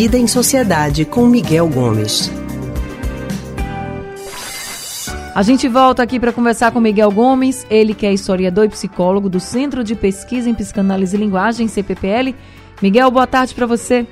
[0.00, 2.30] Vida em Sociedade com Miguel Gomes.
[5.34, 9.28] A gente volta aqui para conversar com Miguel Gomes, ele que é historiador e psicólogo
[9.28, 12.32] do Centro de Pesquisa em Psicanálise e Linguagem, CPPL.
[12.80, 14.06] Miguel, boa tarde para você.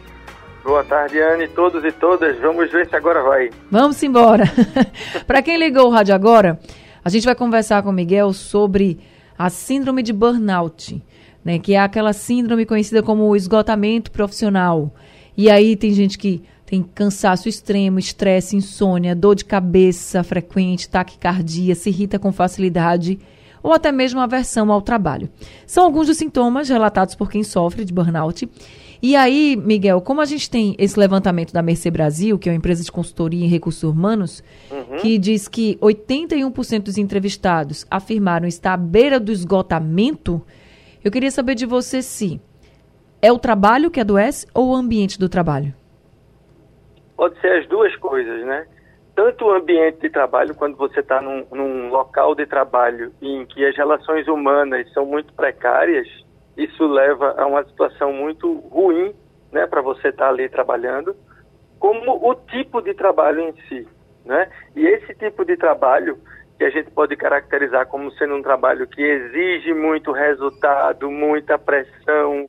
[0.64, 2.36] Boa tarde, Anne, todos e todas.
[2.40, 3.50] Vamos ver se agora vai.
[3.70, 4.42] Vamos embora.
[5.24, 6.58] para quem ligou o rádio agora,
[7.04, 8.98] a gente vai conversar com o Miguel sobre
[9.38, 11.00] a síndrome de burnout,
[11.44, 14.92] né, que é aquela síndrome conhecida como esgotamento profissional.
[15.36, 21.74] E aí tem gente que tem cansaço extremo, estresse, insônia, dor de cabeça frequente, taquicardia,
[21.74, 23.18] se irrita com facilidade
[23.62, 25.28] ou até mesmo aversão ao trabalho.
[25.66, 28.48] São alguns dos sintomas relatados por quem sofre de burnout.
[29.02, 32.58] E aí, Miguel, como a gente tem esse levantamento da Mercê Brasil, que é uma
[32.58, 34.96] empresa de consultoria em recursos humanos, uhum.
[34.98, 40.42] que diz que 81% dos entrevistados afirmaram estar à beira do esgotamento,
[41.04, 42.40] eu queria saber de você se
[43.26, 45.74] é o trabalho que adoece ou o ambiente do trabalho?
[47.16, 48.66] pode ser as duas coisas, né?
[49.14, 53.64] Tanto o ambiente de trabalho, quando você está num, num, local de trabalho em que
[53.64, 56.06] as relações humanas são muito precárias,
[56.56, 59.14] isso leva a uma situação muito ruim,
[59.50, 61.16] né, para você estar tá ali trabalhando,
[61.78, 63.88] como o tipo de trabalho em si,
[64.24, 64.50] né?
[64.74, 66.18] E esse tipo de trabalho
[66.58, 72.46] que a gente pode caracterizar como sendo um trabalho que exige muito resultado, muita pressão,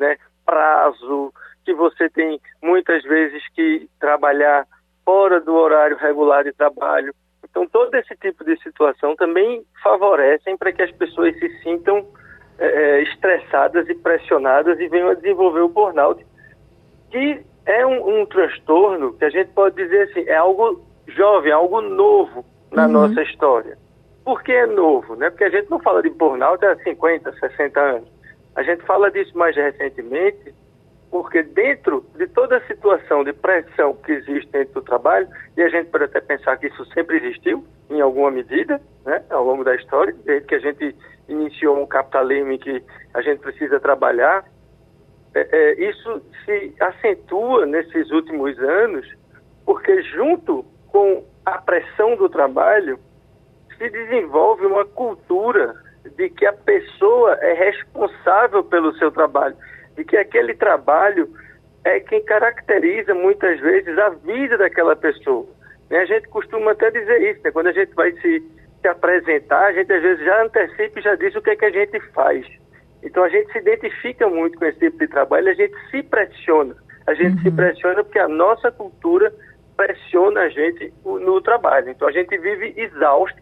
[0.00, 1.32] né, prazo,
[1.64, 4.66] que você tem muitas vezes que trabalhar
[5.04, 7.14] fora do horário regular de trabalho.
[7.48, 12.06] Então, todo esse tipo de situação também favorecem para que as pessoas se sintam
[12.58, 16.24] é, é, estressadas e pressionadas e venham a desenvolver o burnout,
[17.10, 21.80] que é um, um, transtorno que a gente pode dizer assim, é algo jovem, algo
[21.80, 22.92] novo na uhum.
[22.92, 23.76] nossa história.
[24.24, 25.16] Por que é novo?
[25.16, 25.30] Né?
[25.30, 28.19] Porque a gente não fala de burnout há 50, 60 anos.
[28.60, 30.52] A gente fala disso mais recentemente
[31.10, 35.68] porque dentro de toda a situação de pressão que existe dentro do trabalho, e a
[35.70, 39.74] gente pode até pensar que isso sempre existiu, em alguma medida, né, ao longo da
[39.74, 40.94] história, desde que a gente
[41.26, 42.84] iniciou um capitalismo em que
[43.14, 44.44] a gente precisa trabalhar,
[45.34, 49.10] é, é, isso se acentua nesses últimos anos,
[49.64, 53.00] porque junto com a pressão do trabalho,
[53.78, 55.74] se desenvolve uma cultura
[56.16, 59.56] de que a pessoa é responsável pelo seu trabalho
[60.00, 61.28] de que aquele trabalho
[61.84, 65.46] é quem caracteriza muitas vezes a vida daquela pessoa.
[65.90, 65.98] Né?
[65.98, 67.50] A gente costuma até dizer isso, né?
[67.50, 68.42] quando a gente vai se,
[68.80, 71.64] se apresentar, a gente às vezes já antecipa e já diz o que é que
[71.64, 72.46] a gente faz.
[73.02, 76.74] Então a gente se identifica muito com esse tipo de trabalho, a gente se pressiona.
[77.06, 77.42] A gente uhum.
[77.42, 79.32] se pressiona porque a nossa cultura
[79.76, 81.90] pressiona a gente no trabalho.
[81.90, 83.40] Então a gente vive exausto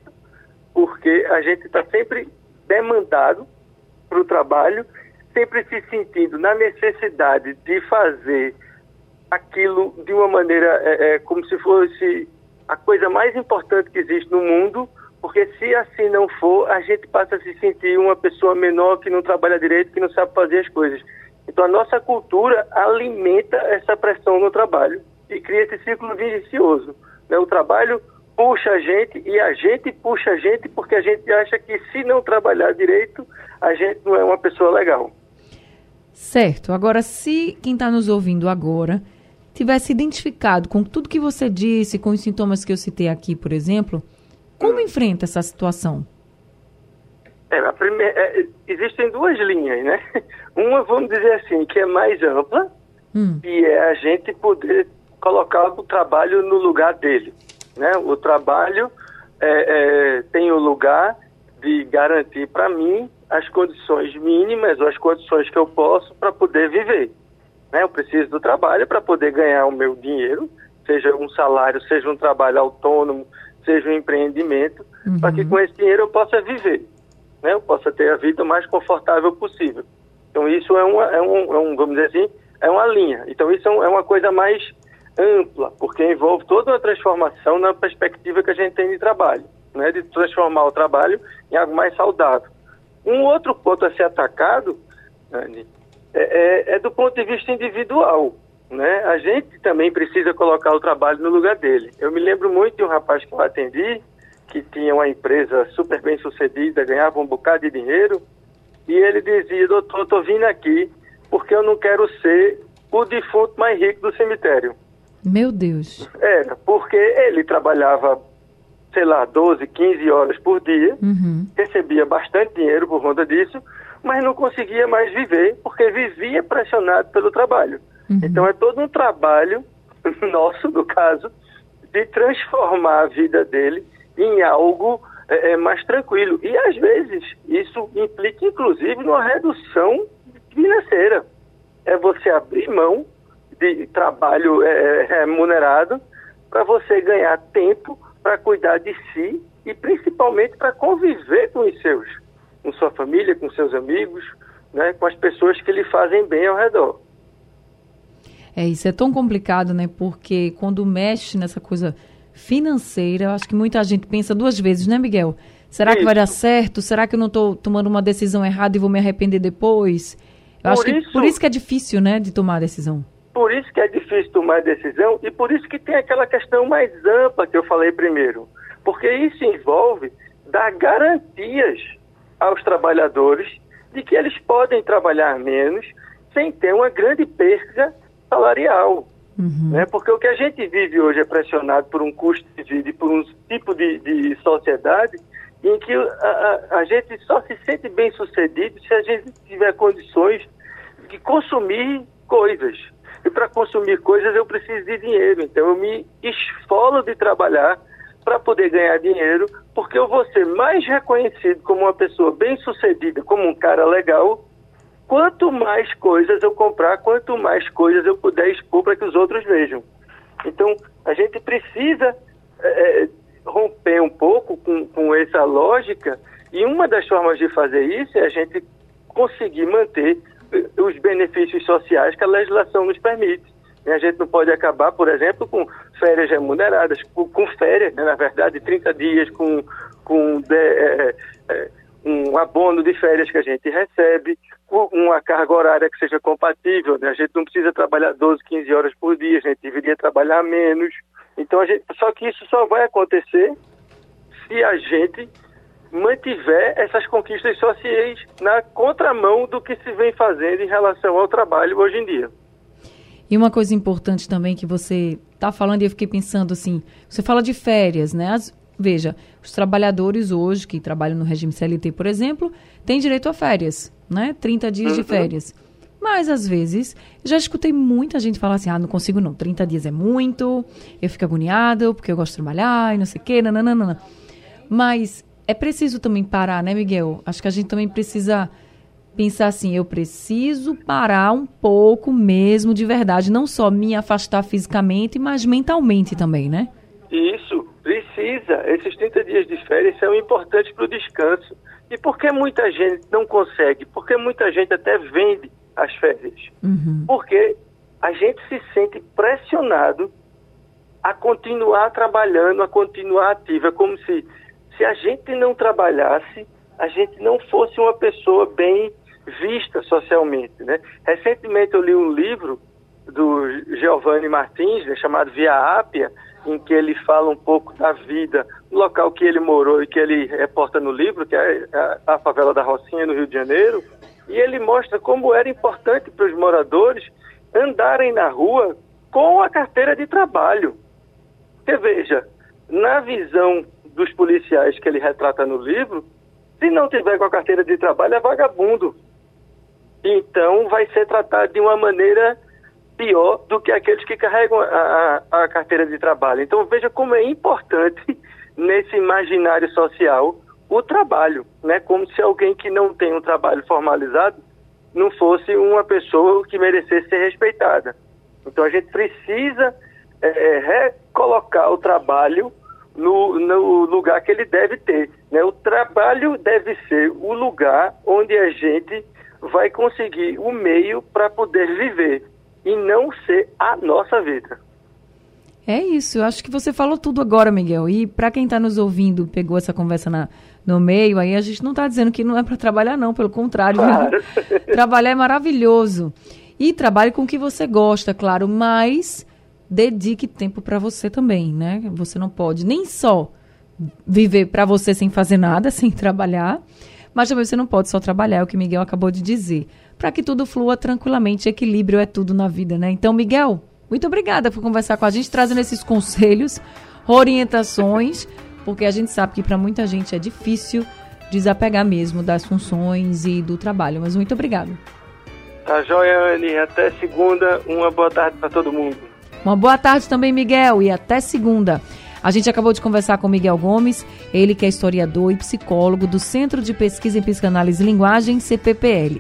[0.73, 2.29] porque a gente está sempre
[2.69, 3.47] demandado
[4.09, 4.87] para o trabalho
[5.33, 8.55] sempre se sentindo na necessidade de fazer
[9.31, 12.29] aquilo de uma maneira é, é, como se fosse
[12.67, 14.89] a coisa mais importante que existe no mundo,
[15.21, 19.11] porque se assim não for, a gente passa a se sentir uma pessoa menor que
[19.11, 21.01] não trabalha direito, que não sabe fazer as coisas.
[21.47, 25.01] Então a nossa cultura alimenta essa pressão no trabalho
[25.31, 26.95] e cria esse ciclo vicioso.
[27.29, 27.39] Né?
[27.39, 28.01] O trabalho
[28.39, 32.05] puxa a gente e a gente puxa a gente porque a gente acha que se
[32.05, 33.27] não trabalhar direito,
[33.61, 35.11] a gente não é uma pessoa legal.
[36.13, 36.73] Certo.
[36.73, 39.03] Agora, se quem está nos ouvindo agora
[39.53, 43.53] tivesse identificado com tudo que você disse, com os sintomas que eu citei aqui, por
[43.53, 44.01] exemplo,
[44.57, 44.81] como hum.
[44.83, 46.07] enfrenta essa situação?
[47.51, 50.01] É, primeira, é, existem duas linhas, né?
[50.55, 52.71] Uma, vamos dizer assim, que é mais ampla,
[53.13, 53.41] hum.
[53.43, 54.87] e é a gente poder
[55.21, 57.35] colocar o trabalho no lugar dele.
[57.79, 57.93] Né?
[57.97, 58.91] O trabalho
[59.41, 61.17] é, é tem o lugar
[61.61, 66.69] de garantir para mim as condições mínimas ou as condições que eu posso para poder
[66.71, 67.11] viver.
[67.73, 67.83] Né?
[67.83, 70.49] Eu preciso do trabalho para poder ganhar o meu dinheiro,
[70.87, 73.27] seja um salário, seja um trabalho autônomo,
[73.65, 75.21] seja um empreendimento, uhum.
[75.21, 76.87] para que com esse dinheiro eu possa viver,
[77.43, 77.53] né?
[77.53, 79.85] eu possa ter a vida mais confortável possível.
[80.31, 83.25] Então isso é, uma, é, um, é um, vamos dizer assim, é uma linha.
[83.29, 84.63] Então isso é, é uma coisa mais
[85.19, 89.45] ampla, porque envolve toda uma transformação na perspectiva que a gente tem de trabalho,
[89.75, 89.91] né?
[89.91, 91.21] de transformar o trabalho
[91.51, 92.49] em algo mais saudável.
[93.05, 94.79] Um outro ponto a ser atacado,
[95.33, 95.67] Anny,
[96.15, 98.35] é, é, é do ponto de vista individual.
[98.71, 99.03] Né?
[99.05, 101.91] A gente também precisa colocar o trabalho no lugar dele.
[101.99, 104.01] Eu me lembro muito de um rapaz que eu atendi,
[104.49, 108.21] que tinha uma empresa super bem sucedida, ganhava um bocado de dinheiro,
[108.87, 110.91] e ele dizia, doutor, estou vindo aqui
[111.31, 112.61] porque eu não quero ser
[112.91, 114.75] o defunto mais rico do cemitério.
[115.25, 116.09] Meu Deus.
[116.21, 118.21] Era, porque ele trabalhava
[118.93, 121.47] sei lá, 12, 15 horas por dia, uhum.
[121.57, 123.63] recebia bastante dinheiro por conta disso,
[124.03, 127.81] mas não conseguia mais viver porque vivia pressionado pelo trabalho.
[128.09, 128.21] Uhum.
[128.23, 129.65] Então é todo um trabalho
[130.33, 131.31] nosso, no caso,
[131.93, 133.85] de transformar a vida dele
[134.17, 136.41] em algo é, é, mais tranquilo.
[136.43, 140.07] E às vezes isso implica, inclusive, numa redução
[140.53, 141.25] financeira.
[141.85, 143.07] É você abrir mão
[143.59, 146.01] de trabalho é, é remunerado
[146.51, 152.07] para você ganhar tempo para cuidar de si e principalmente para conviver com os seus,
[152.63, 154.25] com sua família, com seus amigos,
[154.73, 157.01] né, com as pessoas que lhe fazem bem ao redor.
[158.57, 159.87] É, isso é tão complicado, né?
[159.87, 161.95] Porque quando mexe nessa coisa
[162.33, 165.37] financeira, eu acho que muita gente pensa duas vezes, né, Miguel?
[165.71, 166.01] Será isso.
[166.01, 166.83] que vai dar certo?
[166.83, 170.17] Será que eu não estou tomando uma decisão errada e vou me arrepender depois?
[170.57, 173.05] Eu por acho que isso, por isso que é difícil, né, de tomar a decisão.
[173.39, 176.91] Por isso que é difícil tomar decisão e por isso que tem aquela questão mais
[177.07, 178.49] ampla que eu falei primeiro.
[178.85, 180.13] Porque isso envolve
[180.47, 181.79] dar garantias
[182.41, 183.49] aos trabalhadores
[183.93, 185.87] de que eles podem trabalhar menos
[186.35, 187.95] sem ter uma grande perda
[188.29, 189.07] salarial.
[189.39, 189.71] Uhum.
[189.71, 189.87] Né?
[189.87, 192.93] Porque o que a gente vive hoje é pressionado por um custo de vida e
[192.93, 195.17] por um tipo de, de sociedade
[195.63, 196.29] em que a,
[196.73, 200.43] a, a, gente só se sente bem sucedido se a gente tiver condições
[201.09, 202.77] de consumir coisas.
[203.25, 205.43] E para consumir coisas eu preciso de dinheiro.
[205.43, 207.79] Então eu me esfolo de trabalhar
[208.25, 213.23] para poder ganhar dinheiro, porque eu vou ser mais reconhecido como uma pessoa bem sucedida,
[213.23, 214.45] como um cara legal,
[215.07, 219.43] quanto mais coisas eu comprar, quanto mais coisas eu puder expor para que os outros
[219.45, 219.83] vejam.
[220.45, 220.77] Então,
[221.07, 222.15] a gente precisa
[222.61, 223.09] é,
[223.47, 226.21] romper um pouco com, com essa lógica,
[226.53, 228.63] e uma das formas de fazer isso é a gente
[229.09, 230.19] conseguir manter
[230.79, 233.45] os benefícios sociais que a legislação nos permite.
[233.87, 235.67] A gente não pode acabar, por exemplo, com
[235.99, 239.63] férias remuneradas, com, com férias, né, na verdade, 30 dias, com,
[240.05, 241.15] com de, é,
[241.49, 241.71] é,
[242.05, 244.39] um abono de férias que a gente recebe,
[244.71, 246.99] uma carga horária que seja compatível.
[246.99, 247.09] Né?
[247.09, 250.95] A gente não precisa trabalhar 12, 15 horas por dia, a gente deveria trabalhar menos.
[251.37, 253.53] Então, a gente, só que isso só vai acontecer
[254.47, 255.29] se a gente
[255.93, 261.79] mantiver essas conquistas sociais na contramão do que se vem fazendo em relação ao trabalho
[261.79, 262.31] hoje em dia.
[263.31, 267.23] E uma coisa importante também que você está falando, e eu fiquei pensando assim, você
[267.23, 268.31] fala de férias, né?
[268.31, 272.51] As, veja, os trabalhadores hoje que trabalham no regime CLT, por exemplo,
[272.87, 274.35] têm direito a férias, né?
[274.41, 274.99] 30 dias uhum.
[274.99, 275.55] de férias.
[276.01, 279.85] Mas, às vezes, já escutei muita gente falar assim, ah, não consigo não, 30 dias
[279.85, 280.65] é muito,
[281.03, 284.01] eu fico agoniado porque eu gosto de trabalhar e não sei o quê, nananana.
[284.71, 287.23] Mas é preciso também parar, né, Miguel?
[287.25, 288.51] Acho que a gente também precisa
[289.17, 295.19] pensar assim, eu preciso parar um pouco mesmo de verdade, não só me afastar fisicamente,
[295.19, 296.69] mas mentalmente também, né?
[297.11, 298.63] Isso, precisa.
[298.67, 301.57] Esses 30 dias de férias são importantes para o descanso.
[301.91, 303.87] E por que muita gente não consegue?
[303.87, 306.39] Porque muita gente até vende as férias.
[306.63, 307.05] Uhum.
[307.07, 307.57] Porque
[308.03, 310.13] a gente se sente pressionado
[311.03, 314.25] a continuar trabalhando, a continuar ativa, como se
[314.79, 316.47] se a gente não trabalhasse,
[316.79, 318.93] a gente não fosse uma pessoa bem
[319.41, 320.81] vista socialmente, né?
[321.05, 322.59] Recentemente eu li um livro
[323.07, 323.47] do
[323.77, 326.11] Giovanni Martins, né, chamado Via Ápia,
[326.47, 329.99] em que ele fala um pouco da vida no local que ele morou e que
[329.99, 331.67] ele reporta no livro, que é
[332.07, 333.83] a, favela da Rocinha, no Rio de Janeiro,
[334.29, 337.05] e ele mostra como era importante para os moradores
[337.55, 338.77] andarem na rua
[339.11, 340.77] com a carteira de trabalho.
[341.65, 342.27] Você veja,
[342.69, 343.65] na visão
[343.99, 346.05] dos policiais que ele retrata no livro,
[346.59, 348.95] se não tiver com a carteira de trabalho é vagabundo.
[350.05, 352.39] Então vai ser tratado de uma maneira
[352.97, 356.43] pior do que aqueles que carregam a, a, a carteira de trabalho.
[356.43, 358.01] Então veja como é importante
[358.57, 360.37] nesse imaginário social
[360.71, 361.81] o trabalho, né?
[361.81, 364.37] Como se alguém que não tem um trabalho formalizado
[364.95, 367.97] não fosse uma pessoa que merecesse ser respeitada.
[368.47, 369.75] Então a gente precisa
[370.23, 372.53] é, recolocar o trabalho
[372.99, 375.11] no, no, lugar que ele deve ter.
[375.31, 375.43] Né?
[375.43, 379.05] O trabalho deve ser o lugar onde a gente
[379.41, 382.25] vai conseguir o meio para poder viver
[382.65, 384.59] e não ser a nossa vida.
[385.67, 387.89] É isso, eu acho que você falou tudo agora, Miguel.
[387.89, 390.29] E para quem está nos ouvindo, pegou essa conversa na,
[390.67, 393.29] no meio, aí a gente não está dizendo que não é para trabalhar, não, pelo
[393.29, 393.79] contrário.
[393.79, 394.23] Claro.
[394.67, 396.13] Trabalhar é maravilhoso.
[396.59, 399.27] E trabalhe com o que você gosta, claro, mas
[399.69, 401.83] dedique tempo para você também, né?
[401.93, 403.33] Você não pode nem só
[404.07, 406.61] viver para você sem fazer nada, sem trabalhar,
[407.15, 409.67] mas também você não pode só trabalhar, é o que Miguel acabou de dizer.
[409.97, 412.91] Para que tudo flua tranquilamente, equilíbrio é tudo na vida, né?
[412.91, 416.61] Então, Miguel, muito obrigada por conversar com a gente, trazendo esses conselhos,
[417.07, 418.29] orientações,
[418.65, 420.85] porque a gente sabe que para muita gente é difícil
[421.31, 424.01] desapegar mesmo das funções e do trabalho.
[424.01, 424.71] Mas muito obrigada.
[425.65, 426.57] Tá joia, Anne.
[426.57, 427.61] Até segunda.
[427.67, 429.08] Uma boa tarde para todo mundo.
[429.45, 431.81] Uma boa tarde também, Miguel, e até segunda.
[432.23, 434.05] A gente acabou de conversar com Miguel Gomes,
[434.35, 439.17] ele que é historiador e psicólogo do Centro de Pesquisa em Psicanálise e Linguagem, CPPL.